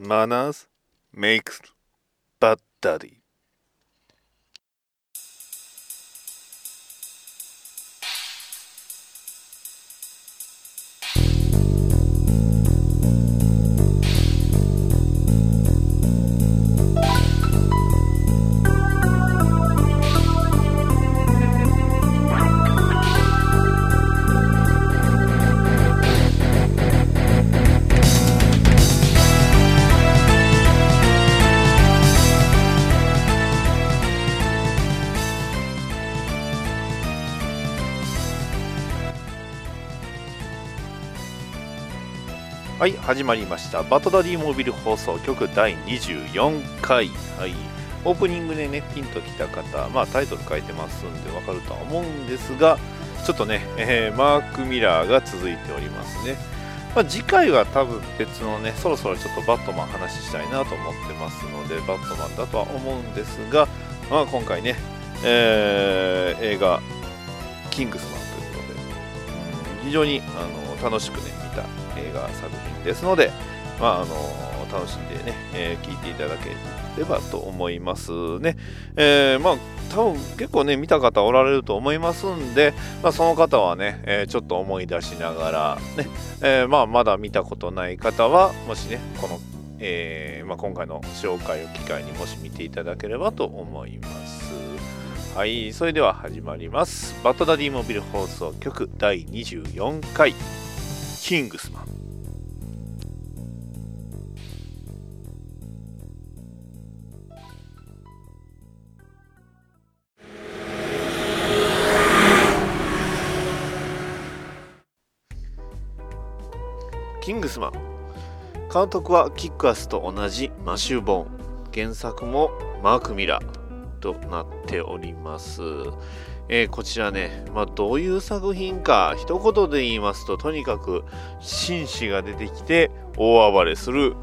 [0.00, 0.68] Manners
[1.12, 1.60] makes
[2.38, 3.17] bad daddy.
[43.08, 43.82] 始まりました。
[43.82, 47.08] バトダディモービル放送局第24回。
[47.38, 47.54] はい。
[48.04, 52.78] オープニングでねピンときた方まあタイトル書いてますんでわかるとは思うんですが
[53.24, 56.36] ちょっとね、えー、マーク・ミラーが続いておりますね。
[56.94, 63.66] まあ、次回は多分別のねそろそろちょっとバットマン話したいなと思ってますのでバットマンだとは思うんですが、
[64.10, 64.76] まあ、今回ね、
[65.24, 66.82] えー、映画
[67.72, 71.62] 「キングスマン」ということで、非常にあの楽しくね見た
[71.98, 73.30] 映画作品ですので、
[73.80, 74.14] まあ、あの
[74.70, 76.50] 楽しんでね、えー、聞いていただけ
[76.98, 78.56] ればと思いますね。
[78.96, 79.56] えー、まあ
[79.90, 86.08] 多分結構ね見た方おられると思いますんで、まあ、その方はね、えー、ちょっと思い出しながらね、
[86.42, 89.40] えー、まあまだ見たことない方はもしねこの、
[89.78, 94.48] えーまあ、今回の紹介を機会にもし見ていただければと思います。
[95.34, 97.14] はい、それでは始まります。
[97.22, 100.34] バッドダディモビル放送局第24回
[101.22, 101.87] キングスマン。
[117.28, 117.72] キングスマン
[118.72, 121.28] 監督はキックアスと同じマシュー・ボーン。
[121.74, 122.50] 原作も
[122.82, 123.98] マーク・ミラー。
[124.00, 125.60] となっております。
[126.48, 131.04] えー、こちらね、まあ、どういう作品か一言で言いますととにかく
[131.38, 134.16] 紳士が出てきて大暴れする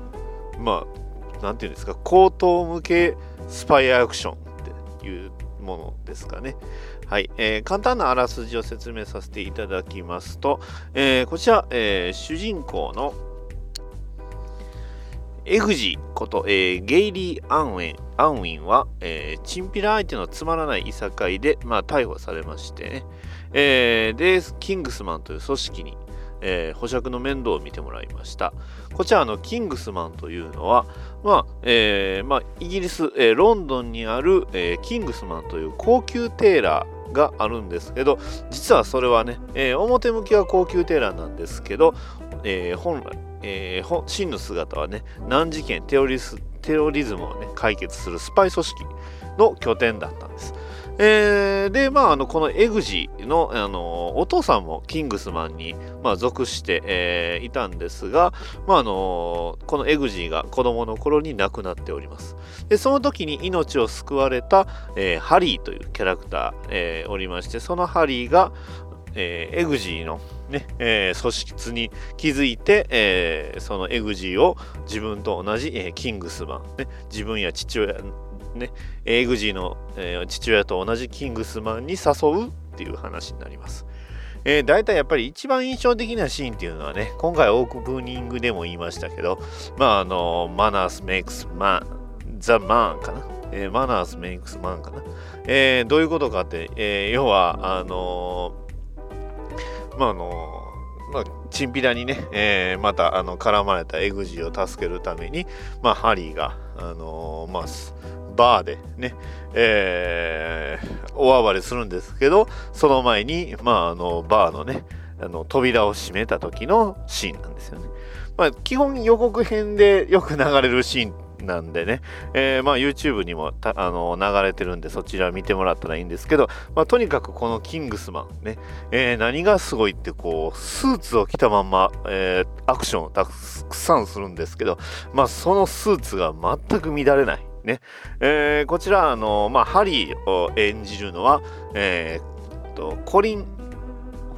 [0.58, 3.16] まあ何て言うんですか高等向け
[3.48, 4.38] スパイアクションっ
[5.00, 6.56] ていうものですかね。
[7.08, 10.60] はい、えー、簡単なあらすじを説明させていただきますと、
[10.94, 13.14] えー、こちら、えー、主人公の
[15.46, 18.06] エグジこと、えー、ゲイリー・アンウィン。
[18.18, 23.06] アンウィンは、えー、チンピラ相手のつまらないいさかいで、まあ、逮捕されましてね、
[23.54, 25.98] えー、で、キングスマンという組織に、
[26.42, 28.54] えー、保釈の面倒を見てもらいました。
[28.94, 30.86] こちらのキングスマンというのは、
[31.24, 38.20] まあえーまあ、イギリス、えー、ロンドンにある、えー、キングスマンという高級テーラーがあるんですけど
[38.52, 41.96] 実はそれはね、えー、表向きは高級テーラーなんですけど、
[42.44, 43.18] えー、本来
[43.48, 48.86] えー、真の姿はね、難事件テロリス、テロリズムをね、解決するスパイ組織
[49.38, 50.54] の拠点だったんです。
[50.98, 58.34] えー、で、まあ、あの、このエグジの、あの、お父さんもキングスマンに、まあ、属して、えー、いたんですが、
[58.66, 62.38] まあ、あの、このエグジが子供の頃に亡くなっております。
[62.70, 68.54] で、その時に命を救われた、えー、ハリーというキャラクター、えー、おりまして、そのハリーが、
[69.16, 77.96] えー、エグジーのね、えー、組織に気づいて、えー、そのエグジーを自分と同じ、えー、キングスマン、ね、自分や父親、
[78.56, 78.72] ね、
[79.06, 83.86] エグジーの、えー、父親と同じキングスマンに誘うっていう話になります。
[84.44, 89.40] えー、大体やっぱり一番印象的なシーンっていうのはね、今回オープニングでも言いましたけど、
[89.78, 91.88] まああの、マナースメイクスマン、
[92.40, 93.28] ザ・マンかな？
[93.52, 95.02] えー、マナースメイクスマンかな？
[95.48, 98.66] えー、どういうことかって、えー、要は、あのー
[99.98, 100.62] まああの
[101.14, 105.48] まあ、チンピラにね、えー、またあの絡まれたエグジーを助けるために、
[105.82, 107.64] まあ、ハリーが、あのー、まあ、
[108.36, 109.16] バーでね、
[109.54, 114.84] えー、大暴れするんですけど、その前に、まあ、あのバーのね、
[115.20, 117.86] あの扉を閉めた時のシーンなんですよね。
[118.38, 122.02] まあ、基本予告編でよく流れるシーンなんでね、
[122.34, 128.58] えー、まあ YouTube にもあの流れてるんでそちら見てもらったらいいんですけど、まあ、とにかくこのキングスマンね、
[128.92, 134.78] えー、何がすごいってこうスーツを着たまんま、えー、アクションをたくさんするんですけど、
[135.14, 137.45] まあ、そのスーツが全く乱れない。
[137.66, 137.80] ね
[138.20, 141.42] えー、こちらあの、まあ、ハリーを演じるのは、
[141.74, 143.46] えー、とコリン・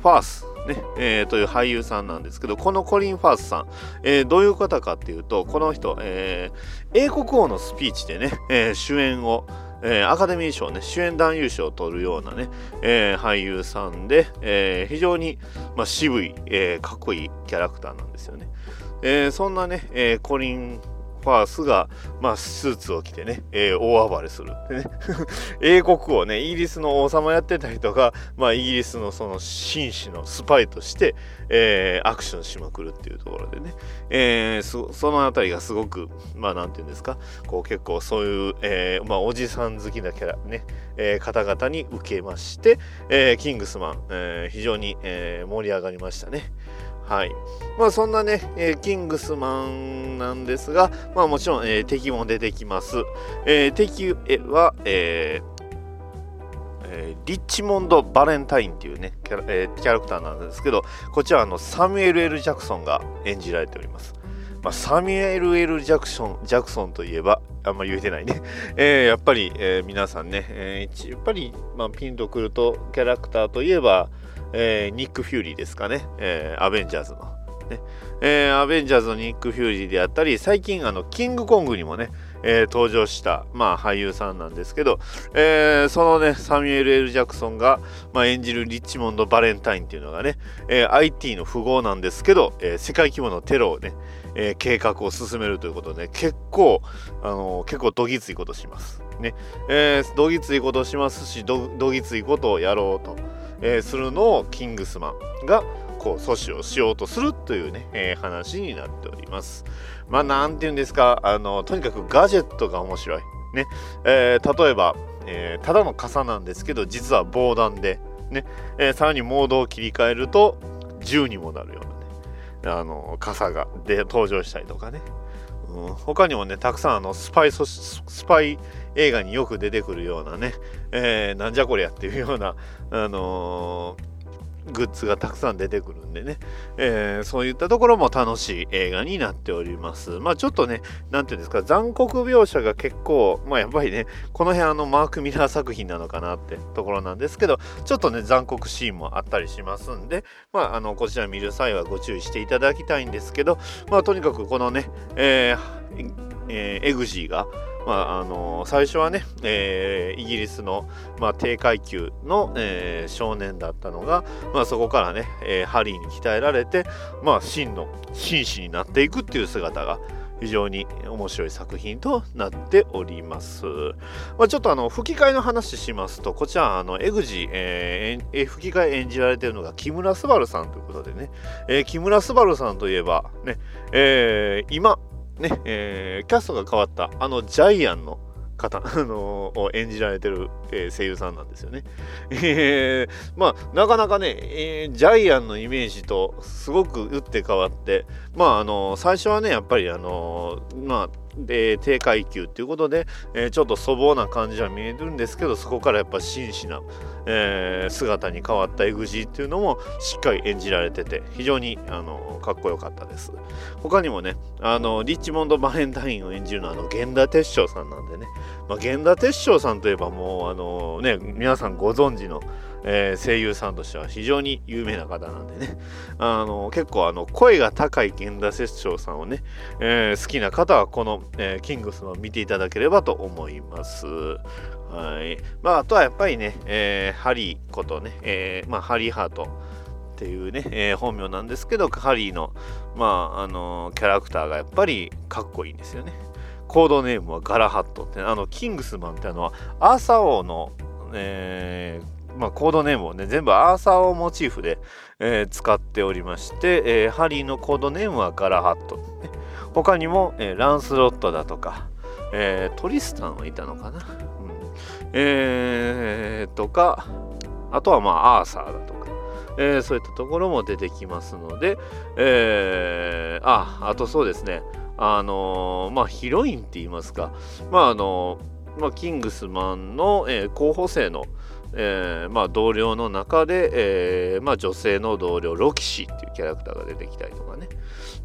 [0.01, 3.67] ファースねえー、という俳優さんなんですけどこのコリン・ファースさん、
[4.03, 9.47] えー、どういう方かっていうとこの人、えー、英国王のスピーチでね、え主演を
[9.83, 12.49] え、アカデミー賞ね、主演男優賞を取るようなね、
[12.81, 15.37] え、俳優さんで、え、非常に、
[15.75, 18.49] まあ、渋い、えかっこいいキャラクターなんですよね。
[19.03, 20.81] えそんなね、えコリン・
[21.27, 21.89] ファースが、
[22.21, 24.53] まあ、スーツを着てね、えー、大暴れする。
[24.69, 24.83] でね
[25.61, 31.15] 英国をね、イギリスの王様やってた人が、まあ、イギリスのその紳士のスパイとして、
[31.49, 33.73] えー、アクションしまくるっていうところでね、
[34.09, 40.65] えー、そのあたりがすごく、まあ、なんていうんですか、こう結構そういう、えー、まあ、おじさん好きなキャラ、ね、
[40.95, 42.79] えー、方々に受けまして、
[43.09, 46.53] えー、キングスマン、えー、非常に、えー、盛り上がりましたね。
[47.07, 47.31] はい。
[47.77, 52.97] まあそんなね、えー、キングスマンなんですが、まあもちろん、えー、敵も出てきます。
[53.45, 54.13] えー、敵
[54.49, 55.57] は、えー
[56.89, 64.13] え、リッチモンド・バレンタインっていうねキャラ,、えー、キャラクターなんですけどこちらあのサミュエル・ L・ ジャクソンが演じられております、
[64.63, 68.41] まあ、サミュエル・ L・ ジャクソンジャクソンといえばあんまり言えてないね、
[68.77, 74.09] えー、やっぱり、え、皆さんね、えー、やっぱり、まあ、ピンとくるとキャラクターといえば、
[74.53, 77.37] えー、ニック・フューリーですかね、えー、アベンジャーズの。
[77.69, 77.79] ね
[78.21, 82.09] えー、アベンジャーズのニック・フューリーであったり、最近、あの、キングコングにもね、
[82.43, 84.99] えー、登場した、まあ、俳優さんなんですけど、
[85.33, 87.79] えー、そのね、サミュエル・エル・ジャクソンが、
[88.13, 93.93] まあ、演じるリッチモンド・バレンタインっていうのがね、えー、IT の富豪なんですけど、えー、世界規模のテロをね、
[94.35, 96.81] えー、計画を進めるということで、ね、結構、
[97.21, 99.01] あのー、結構どぎついことします。
[99.19, 99.33] ね、
[99.69, 103.15] えー、どぎついことしますしど、どぎついことをやろうと。
[103.61, 105.13] えー、するのをキングスマ
[105.43, 105.63] ンが
[105.99, 109.65] こう阻止をしようとするというね、えー、話になっております。
[110.09, 111.19] まあなんて言うんですか？
[111.23, 113.21] あのとにかくガジェットが面白い。
[113.53, 113.65] ね。
[114.05, 114.95] えー、例えば、
[115.25, 117.99] え、ただの傘なんですけど実は防弾で、
[118.29, 118.45] ね。
[118.77, 120.57] え、さらにモードを切り替えると
[121.01, 121.81] 銃にもなるよ
[122.63, 122.79] うなね。
[122.79, 125.01] あの傘がで登場したりとかね、
[125.69, 127.65] うん、他にもねたくさんあのスパイス
[128.25, 128.57] パイ
[128.97, 130.53] 映画によく出てくるようなね、
[130.91, 132.55] えー、なんじゃこりゃっていうような、
[132.89, 133.95] あの、
[134.71, 136.37] グッズがたくさん出てくるんでね、
[136.77, 140.11] えー、そういったところも楽しい映画になっております。
[140.19, 140.81] まあちょっとね、
[141.11, 150.23] なんていうんですか、残酷描写が結構、まあやっぱりね、この辺あのマーク・ミラー作品なのかなってところなんですけど、ちょっとね、残酷シーンもあったりしますんで、
[150.53, 153.57] まああの、こちら見る際はご注意していただきたいんですけど、
[153.89, 157.47] まあとにかくこのね、えー、えー、エグジーが、
[157.87, 160.89] まああの最初はね、えー、イギリスの、
[161.19, 166.85] まあ、低階級の、えー、少年だったのが、まあ、そこからね、えー、ハリーに鍛えられて、
[167.23, 169.99] まあ、真の紳士になっていくっていう姿が
[170.41, 173.65] 非常に面白い作品となっております。
[174.37, 181.31] まあ、ちょっとあの吹き替えの話しますと、こちら、あのエグジ、えー、吹き替え演じられているのが木村昴さんということでね、
[181.67, 183.57] えー、木村昴さんといえば、ね
[183.93, 184.99] えー、今、
[185.39, 188.19] ね、えー、キャストが変わったあのジャイアンの
[188.57, 191.83] 方、 あのー、を演じられてる、えー、声優さんなんですよね。
[192.31, 198.05] えー、まあなかなかね、えー、ジャイアンのイメージとすごく打って変わって
[198.35, 206.81] まああの最初はねやっぱりあのまあで低階級っていうことで、えー、ちょっと粗暴な感じは見えるんですけどそこからやっぱ真摯な、
[207.25, 213.31] えー、姿に変わったエグジーっていうのもしっかり演じられてて非常にあのかっこよかったです。
[213.81, 218.25] 他にもねあのリッチモンド・バレンタインを演じるのはあの源田鉄章さんなんでね、
[218.67, 222.41] まあ、源田鉄章さんといえばもうあのね皆さんご存知の
[222.83, 225.77] えー、声優さんとしては非常に有名な方なんでね、
[226.17, 229.43] あの結構あの声が高い源田節長さんをね、
[229.79, 234.05] えー、好きな方はこの、えー、キングスマン見ていただければと思います。
[234.05, 235.37] はい。
[235.61, 239.47] まあ、あとはやっぱりね、え、ハリーことね、え、まあ、ハリーハートっ
[240.15, 242.53] ていうね、えー、本名なんですけど、ハリーの、
[242.95, 246.13] まあ、あのキャラクターがやっぱりかっこいいんですよね。
[246.67, 250.71] コードネームはガラハットって、あの、キングスマンってあの、アーサー王の、
[251.13, 254.77] えー、まあ、コードネームをね、全部アーサーをモチーフで、
[255.19, 258.97] えー、使っておりまして、えー、ハリーのコードネームはガラハット。
[258.97, 259.03] ね、
[259.73, 261.87] 他にも、えー、ランスロットだとか、
[262.33, 264.01] えトリスタンはいたのかな、うん、
[265.13, 267.05] えとか、
[267.71, 269.07] あとはまあアーサーだとか、
[269.57, 271.77] えそういったところも出てきますので、
[272.17, 274.61] えあ、あとそうですね、
[274.97, 277.31] あのまあヒロインって言いますか、
[277.71, 278.39] まああの
[278.77, 281.23] まあ、キングスマンの、え候補生の、
[281.73, 283.69] えー、まあ、同僚の中で、
[284.35, 287.67] えー、まあ、女性の同僚ロキシーっていうキャラクターが出てきたりとかね。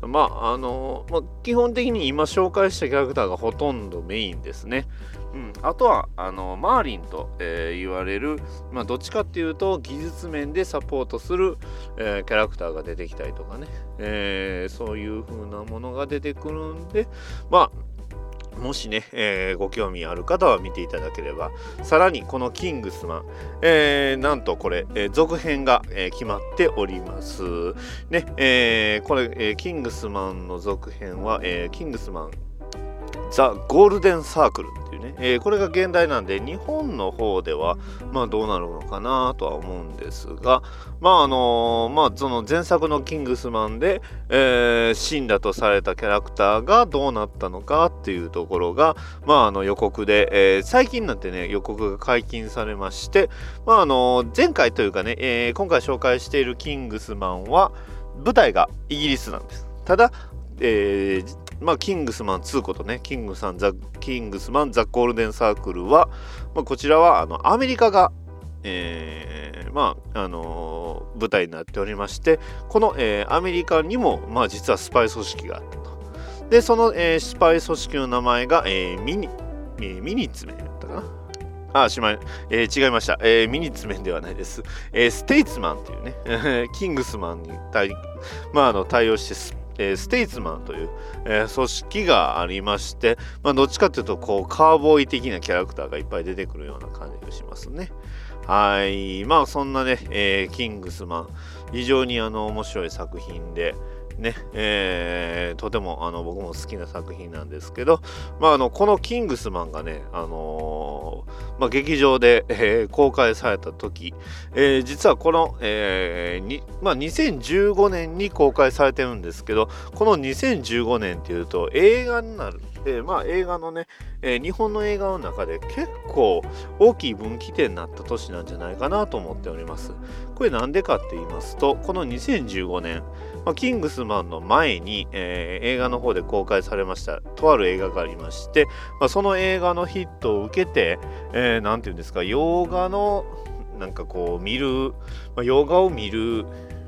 [0.06, 4.86] まああのまあ、基本的に今紹介したキャラクターがほとんどメインですね、
[5.32, 8.40] うん、あとはあのマーリンと、えー、言われる、
[8.72, 11.56] まあ、どっちかっていうと技術面でサポートする、
[11.98, 13.68] え、キャラクターが出てきたりとかね、
[13.98, 17.06] え、そういう風なものが出てくるんで
[17.50, 17.91] まあ
[18.58, 21.50] もしね、えー、ご興味ある方は見ていただければ、
[21.82, 23.24] さらにこのキングスマン、
[23.62, 27.42] えー、なんとこれ、えー、続編が、え決まっております。
[28.10, 32.30] ね、えこれ、えキングスマンの続編は、えキングスマン
[33.32, 37.78] ザ・ゴールデンサークルっていうね、えー、これが現代なんで日本の方では
[38.12, 40.62] まあどうなるのかなとは思うんですが
[41.00, 53.30] まああのー、まあその前作のキングスマンで、えー、死んだとされたキャラクターがどうなったのかっていうところがまああの予告で、えー、最近になってね予告が解禁されまして
[53.64, 57.72] まああの前回というかね、えー、今回紹介しているキングスマンは
[58.22, 59.66] 舞台がイギリスなんです。
[59.86, 60.12] ただ
[60.60, 66.08] えー、まあ、キングスマン2ことね、キングさん、ザ・キングスマン、ザ・ゴールデンサークルは、
[66.54, 68.12] まあ、こちらはあのアメリカが、
[68.64, 72.38] えー、まあ、あのー、舞台になっておりまして、
[72.68, 75.82] この、えー、アメリカにも、まあ、実はスパイ組織があったと。
[76.50, 79.28] で、その、えー、スパイ組織の名前が、えー、ミニ、
[79.78, 81.22] えー、ミニッツメンだったかな。
[81.84, 82.18] あ、しまい、
[82.50, 83.18] えー、違いました。
[83.22, 84.62] えー、ミニッツメンではないです。
[84.92, 87.90] えー、ステイツマンというね、 キングスマンに対,、
[88.52, 89.34] まあ、あの対応して
[89.90, 90.90] えー、ステイツマンという、
[91.24, 97.90] えー、組織がありまして、まあ、どっちかというとこうカーボーイ的なキャラクターがいっぱい出てくるような感じがしますね。
[98.46, 99.24] はい。
[99.24, 101.28] まあそんなね、えー、キングスマン、
[101.72, 103.74] 非常にあの面白い作品で、
[104.18, 108.00] ね、えー、とてもあの僕も好きな作品なんですけど、
[108.40, 114.14] まあ、あのこの「キングスマン」がね、あのー、まあ、劇場で、えー、公開された時、
[114.54, 122.60] えー、実はこの、えーにまあ、2015年に公開されてるんですけどこの2015年っていうと映画になる、
[123.04, 123.86] まあ映画のね、
[124.22, 126.42] えー、日本の映画の中で結構
[126.78, 129.92] 大きい分岐点になった年なんじゃないかなと思っております。
[130.34, 133.02] これなんでかって言いますと、この2015年、
[133.44, 138.66] まあ、キングスマンの前に、えー、映画の方で公開されましたとある映画がありまして、
[139.00, 140.98] まあ、その映画のヒットを受けて、
[141.32, 143.24] えー、て言うんですか洋画の
[143.78, 144.92] なんかこう見る、
[145.34, 146.44] まあ、洋画を見る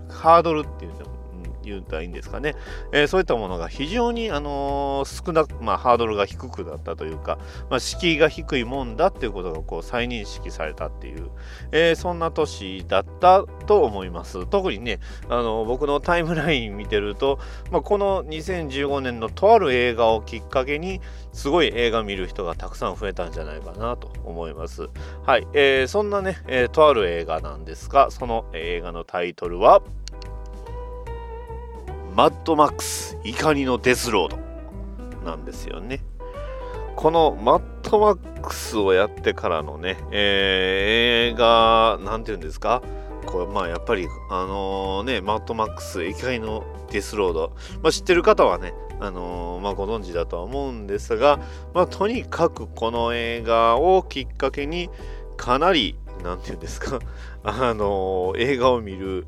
[0.08, 1.13] ハードルっていうの
[1.70, 2.54] 言ったらいいんですかね、
[2.92, 7.38] えー、そういったものが非常に、あのー、少なく、まあ、ハードルが低くなったというか、
[7.70, 11.30] まあ、敷居が低いもんだっていうことがこう再認識されたっていう、
[11.72, 14.46] えー、そんな年だったと思います。
[14.46, 17.38] 特にね、あの僕のタイムライン見てると、
[17.70, 21.00] まあ、この2015年のとある映画をきっかけに、
[21.32, 24.88] すごい映画見る人がたくさん増えたんじゃないかなと思います。
[25.26, 29.82] はい、えー、そんなね、えー、とある映画なんですが、その映画のタイトルは、
[32.14, 34.38] マッドマックス怒りのデスロード。
[35.24, 36.00] なんですよね。
[36.94, 42.82] このマッドマックスをやってからのね、えー、映画、なんて言うんですか？
[43.26, 47.52] これまあやっぱりあのー、ね、マッドマックス怒りのデスロード、
[47.82, 51.40] まあ、知ってる方はね、あのー、まあ、ご存知だとは思うんですが、
[51.72, 54.88] まあ、とにかくこの映画をきっかけに
[55.36, 57.00] かなり、なんて言うんですか、
[57.42, 59.26] あの映画を見る、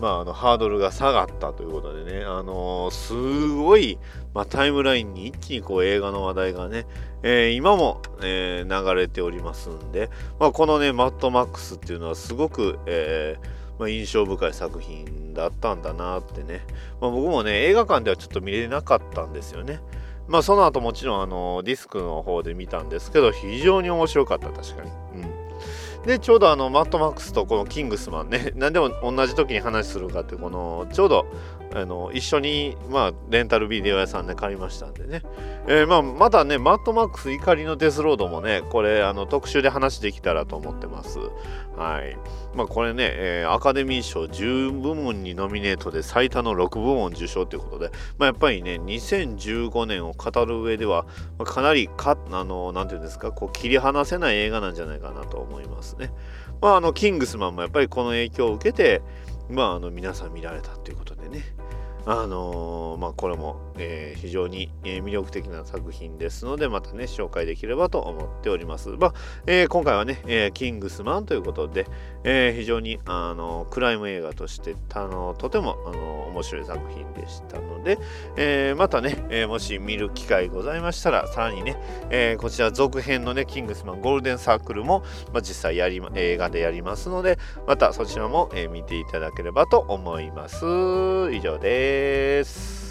[0.00, 3.98] まあ、あのハードルが下がったということでね、あのー、すごい、
[4.34, 6.86] まあ、タイムラインに一気にこう映画の話題がね、
[7.22, 13.36] えー、今も、えー、流れておりますんで、まあ、このね、マットマックスっていうのはすごく、え
[13.78, 16.62] まあ、印象深い作品だったんだなってね、
[17.00, 19.80] まあ、僕もね、映画館ではちょっと見れなかったんですよね。
[20.28, 24.90] まあ、その後もちろんあのディスクの方で見たんですけど、非常に面白かった、確かに。
[25.22, 25.35] うん
[26.06, 31.26] で、ちょうどあの、マットマックスとこのキングスマンね、 何でも同じ時に話するかって、この、ちょうど、
[31.76, 35.20] あの、一緒に、まあ、レンタルビデオ屋さんで買いましたんでね。
[35.68, 41.18] えー、まあ、まだね、マットマックス怒りのデスロードもね、これ、あの、特集で話できたらと思ってます。
[41.76, 42.16] はい。
[42.54, 51.04] まあ、これね、えー、アカデミー賞10部門にノミネートで最多の6部門受賞ということで、まあ、やっぱりね、2015年を語る上では、
[51.38, 56.10] まあ、かなりか、あの、なんていうんですか、こう、切り離せない映画なんじゃないかなと思いますね。
[56.62, 59.02] まあ、あの、キングスマンもやっぱりこの影響を受けて、
[59.50, 61.44] まあ、あの、皆さん見られたということでね。
[62.08, 68.90] あのー、まあ、これも、えー、非常に、え、魅力的な作品ですので、またね、紹介できればと思っております。
[68.90, 69.14] まあ、
[69.48, 71.86] え、今回はね、えキングスマンということで、
[72.26, 77.98] え非常に、あのクライム映画として、あのとても、あの面白い作品でしたので、
[78.36, 81.76] えまたね、えもし見る機会ございましたら、さらにね、
[82.10, 90.64] えこちら続編のね、キングスマンゴールデンサークルも、まあ、実際やり、映画でやりますので、またそちらも、え見ていただければと思います。
[91.32, 92.85] 以上です。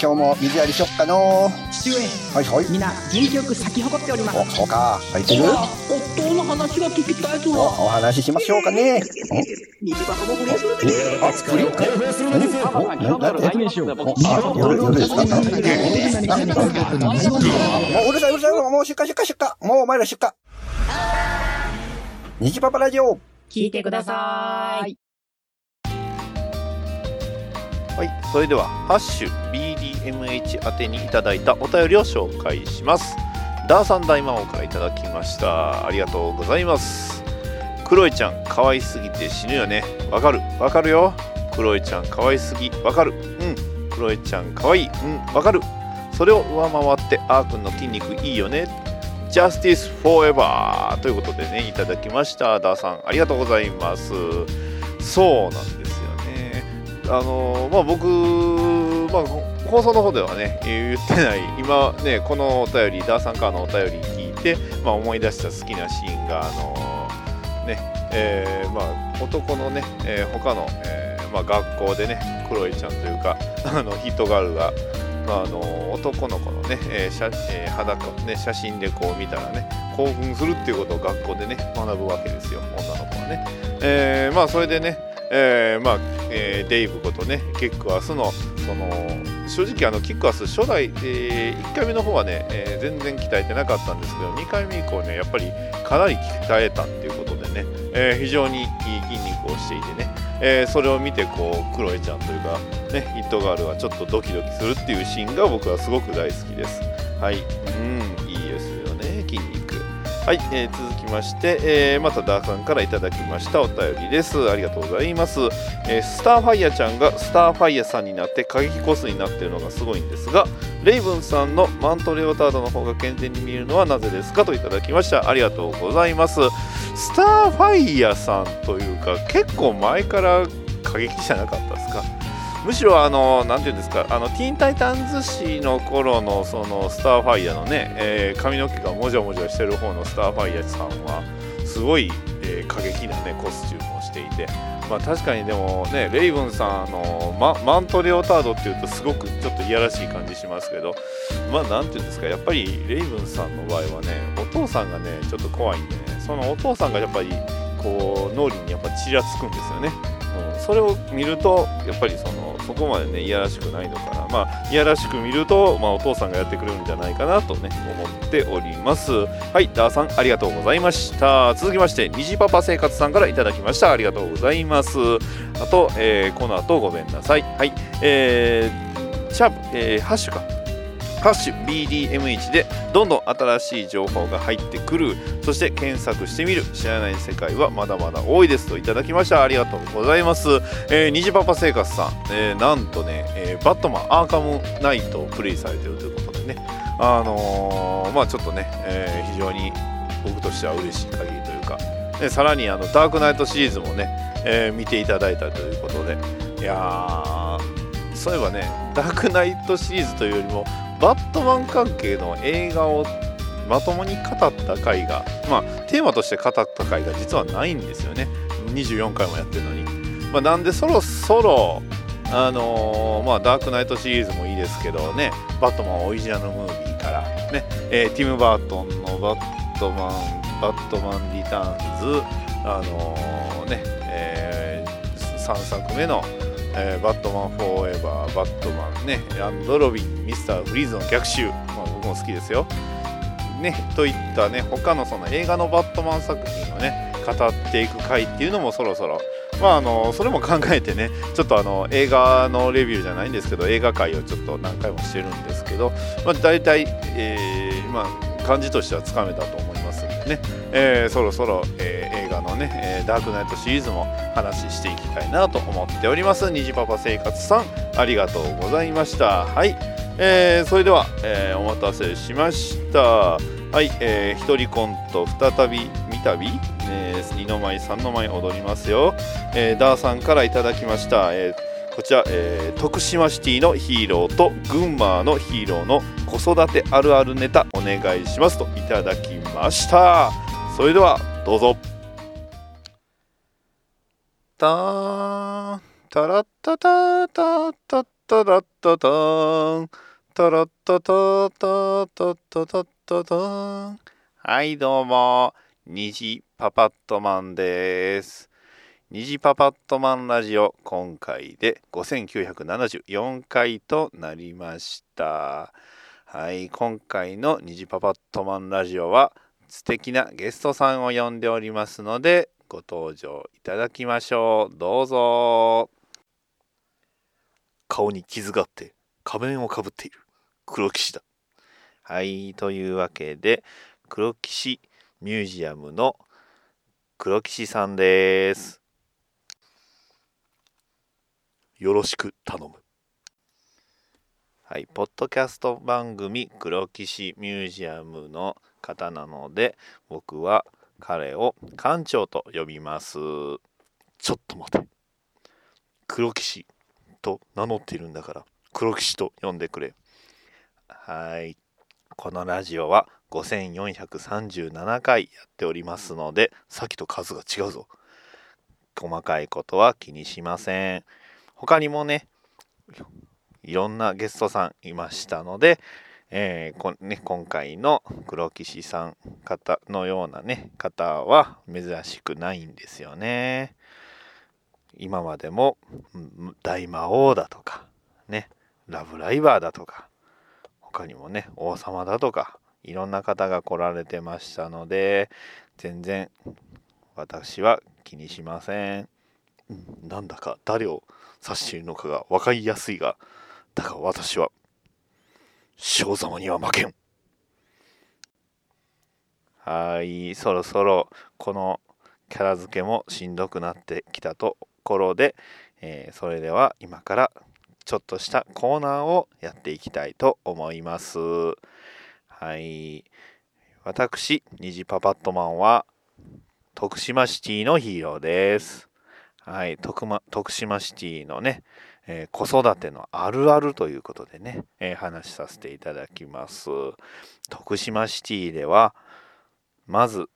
[0.00, 1.50] 今日も水やりしよっかの。
[1.72, 1.96] 父上。
[2.32, 2.66] はいはい。
[2.70, 4.38] 皆元気よく咲き誇っております。
[4.38, 5.00] おそうか。
[5.12, 5.42] 入ってる？
[5.42, 9.02] 夫の話が聞きたいとおお話ししましょうかね。
[9.82, 10.64] 虹箱も不倫す。
[10.68, 10.94] るで？
[10.94, 11.66] えあ不倫
[13.16, 15.50] おなな説明しようおあ夜夜ですかななも
[18.06, 20.30] ううるさいうるさいもう出荷出荷出荷もうお前ら出荷
[22.40, 23.18] 虹パパラジオ
[23.50, 24.96] 聞いてください
[27.96, 29.30] はい、それでは「ハッシュ
[29.80, 33.16] DMH」宛てにいただいたお便りを紹介します。
[33.68, 35.86] ダーさん大魔王からいただきました。
[35.86, 37.22] ありがとうございます。
[37.86, 39.82] クロエちゃん可愛すぎて死ぬよね。
[40.10, 40.40] わかる。
[40.58, 41.12] わかるよ。
[41.54, 42.70] クロエちゃん可愛すぎ。
[42.84, 43.12] わかる。
[43.12, 43.16] う
[43.86, 43.90] ん。
[43.90, 44.88] クロエちゃん可愛い。
[45.04, 45.34] うん。
[45.34, 45.60] わかる。
[46.12, 48.66] それを上回ってあーくんの筋肉いいよね。
[49.30, 52.58] Justice Forever ということでねいただきました。
[52.60, 54.12] ダーさんありがとうございます。
[55.00, 56.64] そうなんですよね。
[57.08, 58.06] あのまあ僕、
[59.12, 59.24] まあ、
[59.70, 66.74] 放送の方ではね言ってない今ねこのお便りダーさんからのお便り聞いて、まあ、思い出した好きなシーンがあの
[67.66, 67.78] ね
[68.10, 74.72] えーまあ、男のね、えー他の、えーまあ、学校でねクロエちゃんというか あのヒットガールが、
[75.26, 75.60] まあ、あの
[75.92, 83.44] 男の子のね、えー写えー裸をね写真でこう見たらね興奮するっていうことを学校でね学ぶわけですよ女の子はね。
[83.82, 84.96] えーまあそれでね、
[85.30, 85.98] えーまあ
[86.30, 88.30] えーデイブことねキックアスの
[88.66, 88.88] その
[89.48, 95.50] 正直あのキックアス初代、え1回目の方はね、えー全然鍛えてなかったんですけど2回目以降ねやっぱり
[95.84, 98.66] かなり鍛えたっていうことでね、えー非常にいい
[99.08, 102.58] 筋肉をしていてね、えそれを見てこうクロエちゃんというか
[102.92, 106.80] ねヒットガールはちょっとドキドキするっていうシーンが僕はすごく大好きです。
[107.20, 107.36] はい。
[107.36, 107.38] う
[107.80, 109.74] んいいですよね筋肉。
[110.26, 114.50] はい、えーきまして、えーまたダーさんからいただきましたお便りです。
[114.50, 115.40] ありがとうございます、
[115.88, 120.44] えースターファイヤーちゃんがスターファイヤーさんになって過激コスになっているのがすごいんですが
[120.84, 124.44] レイブンさんのマントレオタードの方が健全に見えるのはなぜですか？
[124.44, 125.28] といただきました。
[125.28, 126.40] ありがとうございます。
[126.94, 130.46] スターファイヤーさんというか結構前から
[130.82, 132.17] 過激じゃなかったですか？
[132.64, 141.22] むしろあの何て言うんですかあのティーンタイタンズ誌の頃のそのスターファイヤーのね、えー髪の毛がもじゃもじゃしてる方のスターファイヤーさんは
[141.64, 142.10] すごい、
[142.42, 144.46] えー過激なねコスチュームをしていて
[144.90, 150.94] まあ確かにでもねレイブンさんあのママントレオタードっていうとすごくちょっといやらしい感じしますけど
[151.52, 157.30] まあなんて言うんですかやっぱりレイブンさんの場合はねお父さんがねちょっと怖いんでねそのお父さんがやっぱり
[157.82, 159.92] こう脳裏にやっぱちらつくんですよね、
[160.68, 164.28] それを見るとやっぱりそのそこまでねいやらしくないのかな。
[164.28, 169.10] まあいやらしく見ると、まあ、お父さんがやってくれるんじゃないかなとね思っております。
[169.10, 171.54] はいダーさんありがとうございました。
[171.54, 173.90] 続きまして虹パパ生活さんからいただきました。
[173.92, 174.98] ありがとうございます。
[175.54, 177.42] あと、えーこの後ごめんなさい。
[177.42, 180.57] はいえー、シャープ、えーハッシュか。
[181.20, 185.16] ハッシュ BDM1 でどんどん新しい情報が入ってくる。
[185.42, 186.62] そして検索してみる。
[186.72, 189.42] 知らない世界はまだまだ多いですといただきました。
[189.42, 190.48] ありがとうございます、
[190.90, 196.66] えー、虹パパ生活さん、えーなんとね、えーバットマンアーカムナイトをプレイされてるということでね。
[197.00, 199.72] あのーまあちょっとね、えー非常に
[200.24, 201.78] 僕としては嬉しい限りというか。
[202.20, 204.08] でさらにあのダークナイトシリーズもね、
[204.44, 206.16] えー見ていただいたということで。
[206.60, 207.58] いやー
[208.16, 210.64] そういえばねダークナイトシリーズというよりも
[211.00, 213.04] バットマン関係の映画を
[213.68, 218.26] まともに語った回がまあテーマとして語った回が実はないんですよね。
[218.74, 219.82] 24回もやってるのに、
[220.32, 221.82] まあ、なんでそろそろ
[222.30, 225.30] あのーまあダークナイトシリーズもいいですけどね。
[225.60, 232.22] バットマンオリジナルムービーからね、えーティム・バートンのバットマンバットマンリターンズ
[232.64, 234.84] あのーね、え
[235.38, 236.22] 3作目の
[236.74, 242.66] えーバットマンフォーエバー、バットマンね、アンドロビン、ミスターフリーズの逆襲、まあ、僕も好きですよ。
[243.60, 249.20] ね、といったね、他のその映画のバットマン作品をね、語っていく回っていうのもそろそろ、
[249.60, 255.90] まああの、それも考えてね、ちょっとあの、映画のレビューじゃないんですけど、映画界をちょっと何回もしてるんですけど、
[256.24, 258.06] まあ大体、えーま
[258.40, 259.77] あ、感じとしてはつかめたと思います。
[260.28, 260.40] ね、
[260.72, 266.50] えーそろそろ、えー映画のね、えーダークナイトシリーズも話していきたいなと思っております。
[266.50, 267.64] 虹パパ生活さん、
[267.96, 269.46] ありがとうございました。
[269.46, 269.76] はい、
[270.18, 273.00] えーそれでは、えーお待たせしました。
[273.00, 276.48] はい、えー、一人コント再び見たび、
[276.88, 279.14] えー、二の舞三の舞踊りますよ。
[279.54, 281.32] えーダーさんからいただきました。
[281.32, 290.30] えーこちら、えー徳島シティのヒーローと群馬のヒーローの子育てあるあるネタお願いしますといただきました。
[290.76, 291.76] それではどうぞ。
[294.56, 295.80] たー
[296.10, 299.08] タラッタタタタタラッタタ
[299.78, 299.90] ン
[300.34, 303.98] タラッタタタタタタタタン
[304.36, 305.54] はいどうも。
[305.86, 308.50] 虹パパットマンです。
[309.10, 315.72] 虹パパットマンラジオ今回で5974回となりました。
[316.30, 319.32] はい今回の虹パパットマンラジオは
[319.66, 324.76] 素敵なゲストさんを呼んでおりますのでご登場いただきましょう。
[324.76, 325.88] どうぞ。
[327.88, 328.92] 顔に傷があって
[329.24, 330.20] 仮面をかぶっている。
[330.66, 331.22] 黒騎士だ。
[332.02, 333.64] はいというわけで
[334.10, 334.80] 黒騎士
[335.22, 336.14] ミュージアムの
[337.16, 338.82] 黒騎士さんです。
[341.78, 342.74] よろしく頼む
[344.70, 349.78] はいポッドキャスト番組黒騎士ミュージアムの方なので
[350.10, 350.66] 僕は
[351.00, 353.14] 彼を館長と呼びます。
[353.14, 354.86] ちょっと待て。
[356.06, 356.66] 黒騎士
[357.22, 359.94] と名乗っているんだから黒騎士と呼んでくれ。
[360.86, 361.56] はい。
[362.14, 367.86] このラジオは5437回やっておりますのでさっきと数が違うぞ。
[369.00, 371.04] 細かいことは気にしません。
[371.54, 372.28] 他にもね
[373.68, 375.78] いろんなゲストさんいましたので、
[376.30, 383.74] えーこね、今回の黒騎士さん方のようなね方は珍しくないんですよね。
[384.96, 385.76] 今までも
[386.62, 387.84] 大魔王だとか
[388.26, 388.48] ね
[388.88, 390.08] ラブライバーだとか
[390.80, 395.28] 他にもね王様だとかいろんな方が来られてましたので
[395.76, 396.30] 全然
[397.16, 399.08] 私は気にしません。
[399.68, 401.02] うんなんだか誰を
[401.44, 403.18] 指しているのかが分かりやすいが
[403.74, 404.50] だが私は
[405.76, 406.94] 正様には負けん。
[409.58, 411.80] はいそろそろこの
[412.28, 415.36] キャラ付けもしんどくなってきたところで、
[415.80, 417.32] えーそれでは今から
[417.84, 421.18] ちょっとしたコーナーをやっていきたいと思います。
[421.18, 423.04] はい
[423.84, 425.86] 私虹パパットマンは
[426.74, 428.87] 徳島シティのヒーローです。
[429.50, 431.62] はい徳,、ま、徳島シティのね、
[432.06, 436.68] えー子育てのあるあるということでね、えー話しさせていただきます。
[437.48, 438.94] 徳島シティでは
[439.86, 440.26] まず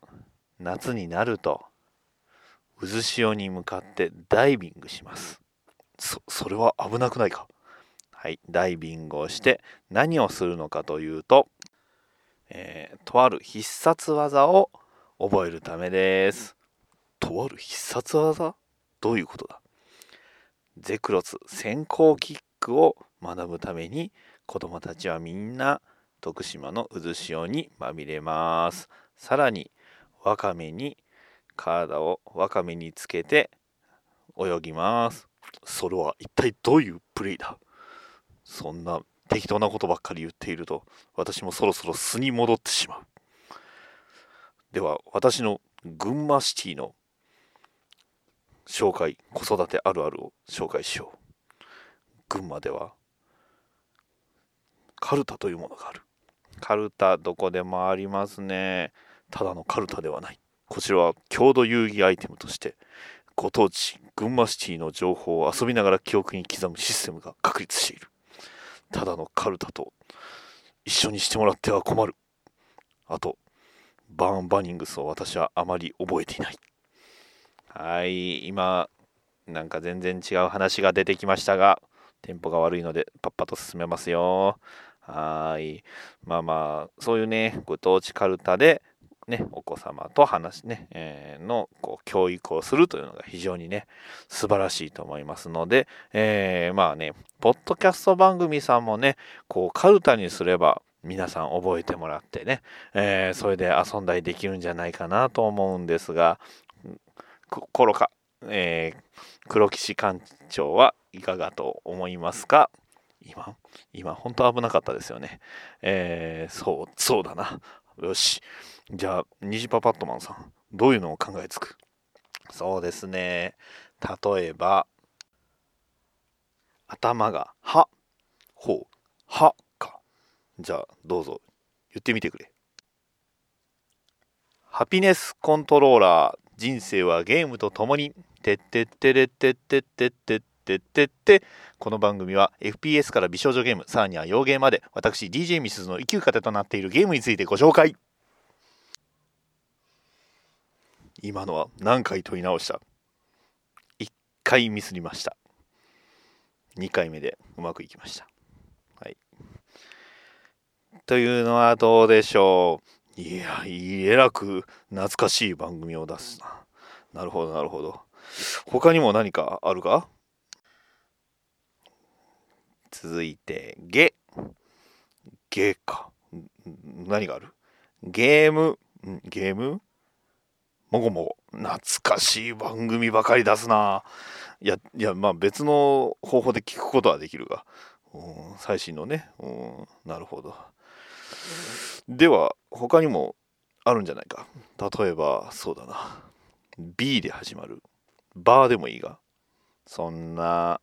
[0.59, 1.62] 夏になると
[2.81, 5.42] 渦潮に向かってダイビングします。
[5.98, 7.46] そそれは危なくないか？
[8.12, 11.48] はいダイビングをして何をするのかというと、
[12.48, 14.70] えーとある必殺技を
[15.18, 16.57] 覚えるためです。
[17.20, 18.55] とある必殺技？
[19.03, 19.61] どういうことだ？
[20.79, 24.12] ゼクロス先行キックを学ぶために
[24.47, 25.83] 子供たちはみんな
[26.23, 28.88] 徳島の渦潮にまみれます。
[29.17, 29.71] さらに
[30.25, 30.97] ワカメに
[31.57, 33.51] 体をワカメにつけて
[34.38, 35.29] 泳ぎます。
[35.65, 37.59] それは一体どういうプレイだ？
[38.45, 40.85] そんな適当なことばっかり言っていると
[41.17, 43.01] 私もそろそろ素に戻ってしまう。
[44.73, 46.95] では私の群馬シティの
[48.73, 51.65] 紹介子育てあるあるを紹介しよう。
[52.31, 52.95] 群馬では
[54.99, 56.01] カルタというものがある。
[56.59, 58.93] カルタどこでもありますね。
[59.31, 60.41] ただのカルタではない。
[60.69, 62.77] こちらは郷土遊戯アイテムとして
[63.37, 68.09] ご当地群馬シティの情報を遊びながら記憶に刻むシステムが確立している。
[68.91, 69.93] ただのカルタと
[70.87, 72.15] 一緒にしてもらっては困る。
[73.07, 73.37] あと
[74.09, 76.57] バーンバニングスを私はあまり覚えていない。
[77.75, 78.89] はい今
[79.47, 81.81] なんか全然違う話が出てきましたが
[82.21, 84.59] テンポが悪いのでパッパと進めますよ。
[85.01, 85.83] はい。
[86.25, 88.83] まあまあそういうねご当地カルタで
[89.29, 93.87] ね、お子様と話ね、えーのこう教育をするというのが非常にね
[94.29, 99.17] 素晴らしいと思いますので、えーまあねポッドキャスト番組さんもね
[99.49, 102.63] こうカルタにすれば皆さん覚えてもらってね、
[102.95, 106.39] えーそれで遊んだりできるんじゃないかなと思うんですが
[107.53, 108.11] こコロカ、
[108.49, 112.71] えー黒騎士館長はいかがと思いますか？
[113.21, 113.57] 今
[113.93, 115.41] 今本当危なかったですよね。
[115.83, 117.61] えーそうそうだな。
[118.01, 118.41] よし。
[118.91, 121.77] じゃあ虹パパットマンさんどういうのを考えつく？
[122.51, 123.55] そうですね。
[124.25, 124.87] 例えば
[126.88, 127.87] 頭が「は」
[128.55, 128.97] 「ほう」
[129.29, 130.01] 「は」か。
[130.59, 131.43] じゃあどうぞ。
[131.93, 132.51] 言ってみてくれ。
[134.62, 141.42] ハピネスコントローラー人生はゲームとともにてってってれってってってってってってって
[141.81, 147.96] この番組は FPS から美少女ゲームさらには洋ゲーまで私 DJ ミスズの生きる糧となっているゲームについてご紹介
[151.20, 152.81] 今のは何回問い直した
[153.98, 154.09] ？1
[154.44, 155.37] 回ミスりました
[156.77, 158.29] 2回目でうまくいきました。
[159.01, 159.16] はい。
[161.07, 163.02] というのはどうでしょう？
[163.16, 166.64] いや、えらく懐かしい番組を出すな。
[167.12, 168.01] なるほど、なるほど。
[168.66, 170.09] 他にも何かあるか？
[172.90, 174.14] 続いて、ゲ。
[175.51, 176.11] ゲか。
[177.07, 177.48] 何がある？
[178.03, 178.79] ゲーム？
[179.07, 179.83] んゲーム？
[180.90, 181.59] もごもご。
[181.59, 184.05] 懐かしい番組ばかり出すな。
[184.62, 187.66] いや、いや、まあ別の方法で聞くことはできるが。
[188.14, 189.31] うん最新のね。
[189.38, 190.55] うんなるほど。
[192.09, 193.37] では、他にも
[193.85, 194.47] あるんじゃないか。
[194.79, 196.23] 例えば、そうだな。
[196.79, 197.83] B で始まる。
[198.35, 199.19] バーでもいいが。
[199.87, 200.81] そんな、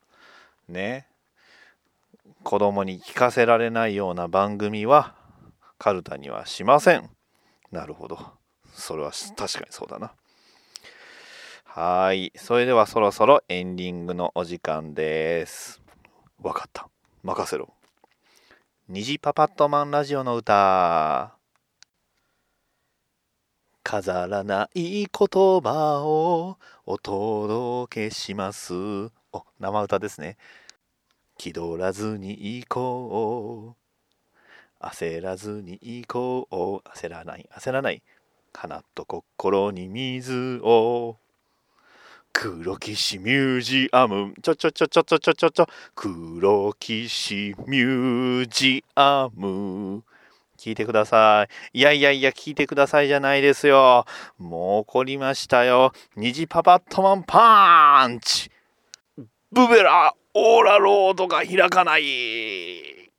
[0.67, 1.08] ね。
[2.43, 5.15] 子供に聞かせられないような番組は、
[5.77, 7.10] カルタにはしません。
[7.71, 8.19] なるほど。
[8.73, 10.13] それは確かにそうだな。
[11.65, 12.32] はい。
[12.36, 15.82] それではそろそろエンディングのお時間です。
[16.41, 16.89] わかった。
[17.23, 17.73] 任せろ。
[18.91, 21.38] 虹パパットマンラジオの歌。
[23.84, 28.73] 飾らない言葉をお届けします。
[28.73, 30.38] お、生歌ですね。
[31.38, 33.75] 気取らずに行こ
[34.82, 34.84] う。
[34.84, 36.89] 焦らずに行こう。
[36.89, 38.02] 焦らない、焦らない。
[38.56, 41.17] 花と心に水を。
[42.33, 44.33] 黒騎士ミュージアム。
[44.41, 45.67] ちょちょちょちょちょちょちょちょ。
[45.95, 50.03] 黒騎士ミュージアム。
[50.57, 51.79] 聞いてください。
[51.79, 54.05] いやいやいや、聞いてくださいじゃないですよ。
[54.37, 55.91] もう怒りましたよ。
[56.15, 58.51] 虹パパットマンパンチ
[59.51, 63.11] ブベラオーラロードが開かない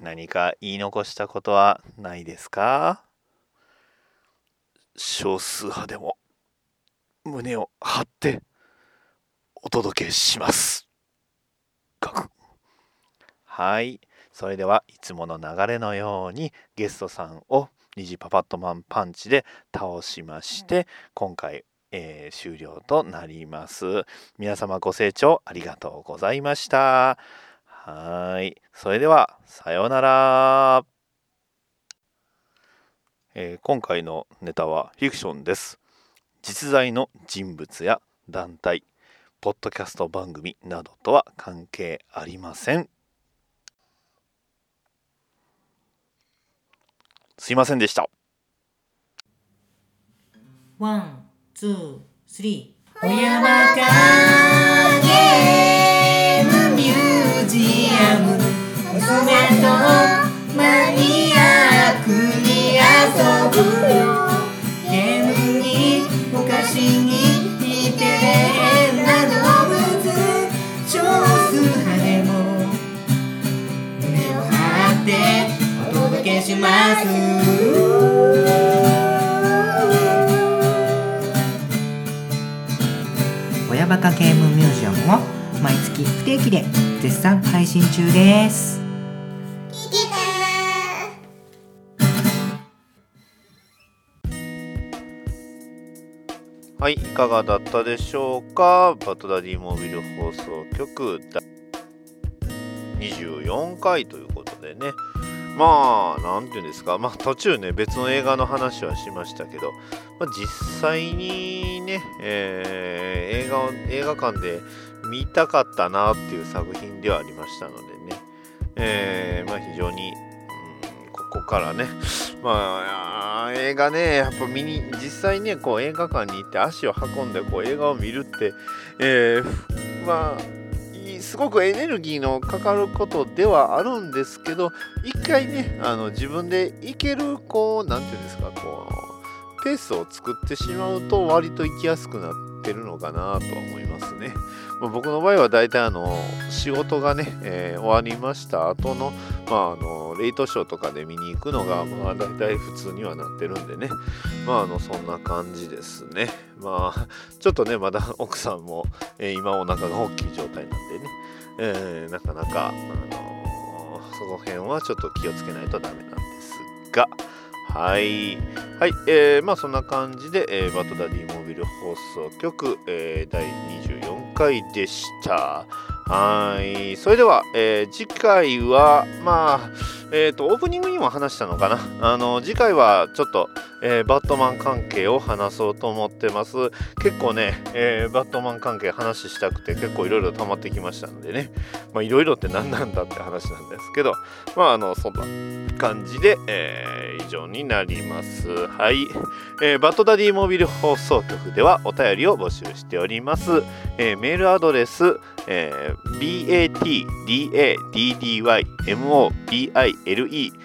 [0.00, 3.04] 何か言い残したことはないですか
[4.96, 6.16] 少数派でも
[7.24, 8.42] 胸を張って
[9.54, 10.86] お届けします。
[12.00, 12.28] ガク
[13.44, 14.00] はい。
[14.30, 24.04] それではいつもの流れのようにゲストさんを虹パパットマンパンチで倒しまして今回、えー終了となります。
[24.38, 27.16] 皆様ご清聴ありがとうございました。
[27.64, 28.60] はい。
[28.74, 30.84] それではさようなら。
[33.34, 35.83] えー今回のネタはフィクションです。
[36.46, 38.84] 実在の人物や団体、
[39.40, 42.90] ポッドキャスト番組などとは関係ありません。
[47.38, 48.10] すいませんでした。
[50.78, 53.06] ワン、ツー、スリー。
[53.06, 53.76] お山か
[55.00, 58.36] ゲームミュージアム。
[58.92, 59.53] 娘
[76.54, 77.04] お届けします。
[83.70, 85.18] 親バカゲームミュージアムも
[85.60, 86.64] 毎月不定期で
[87.00, 88.80] 絶賛配信中です
[96.78, 98.94] はい、いかがだったでしょうか？
[99.06, 101.42] バトダディモービル放送局第
[103.00, 104.92] 24回ということでね。
[105.56, 109.72] まあ、なんていうんですか、まあ途中ね、別の映画の話はしましたけど、
[110.18, 110.46] まあ、実
[110.80, 114.60] 際にね、えー映画を、映画館で
[115.10, 118.20] 見たかったなっていう作品ではありましたのでね、
[118.76, 120.24] えーまあ非常に、うん
[121.12, 121.86] ここからね、
[122.44, 128.52] まあ、映画ね、やっぱ見に、実際ね、こう映画館に行って足を運んでこう映画を見るって、
[129.00, 130.63] えーまあ、
[131.24, 134.70] すごくエネルギーのかかることではあるんですけど、
[135.02, 138.86] 一回ね、あの自分でいける、こう、何て言うんですか、こ
[139.60, 144.34] う、ペースを作ってしまうと割と行きやすくなってるのかなとは思いますね。
[144.80, 146.18] まあ、僕の場合は大体あの
[146.50, 149.12] 仕事がね、えー終わりました後の、
[149.50, 153.88] まあ、あのレイトショーとかで見に行くのが、まあ、大体普通にはなってるんでね、
[154.46, 156.30] まあ、あのそんな感じですね。
[156.60, 157.06] まあ、
[157.40, 158.84] ちょっとね、まだ奥さんも、
[159.18, 161.10] えー今お腹が大きい状態なんでね、
[161.58, 167.08] えーなかなか、あのーその辺はちょっと気をつけないとダメなんですが、
[167.74, 168.36] はい。
[168.78, 168.92] はい。
[169.08, 173.44] えーまあそんな感じで、えーバトダディモビル放送局、えー第
[174.00, 175.66] 24回でした。
[176.06, 176.96] はい。
[176.96, 179.70] それでは、えー次回は、まあ、
[180.16, 181.80] えっ、と、オープニングにも話したのかな？
[182.12, 183.50] あの、次回はちょっと、
[183.82, 186.70] えーバットマン関係を話そうと思ってます。
[187.02, 191.50] 結構ね、えーバットマン関係話したくて結構いろいろ溜まってきましたのでね。
[191.92, 194.14] まあいろいろって何なんだって話なんですけど。
[194.54, 195.24] まああのそんな
[195.76, 196.94] 感じで、えー
[197.26, 198.48] 以上になります。
[198.48, 199.06] はい、
[199.62, 203.62] えーバットダディモビル放送局ではお便りを募集しております、
[203.98, 210.62] えーメールアドレス、えー BATDADDYMOBI le.gmail.com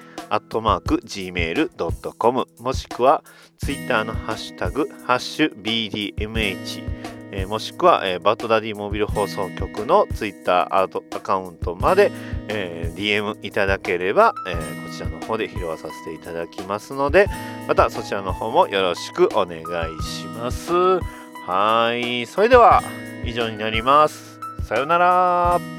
[2.60, 3.24] もしくは
[3.58, 12.12] ツイッターのハッシュタグハッシュ BDMH えーもしくは、えーバッドダディモビル放送局のツイッターアアカウントまで、
[12.48, 14.62] えー DM いただければ、えこ
[14.94, 17.28] ちらの方で拾わさせていただきますので
[17.68, 19.64] またそちらの方もよろしくお願い
[20.04, 20.74] します。
[21.48, 22.26] はい。
[22.26, 22.82] それでは
[23.26, 24.40] 以上になります。
[24.64, 25.79] さようなら。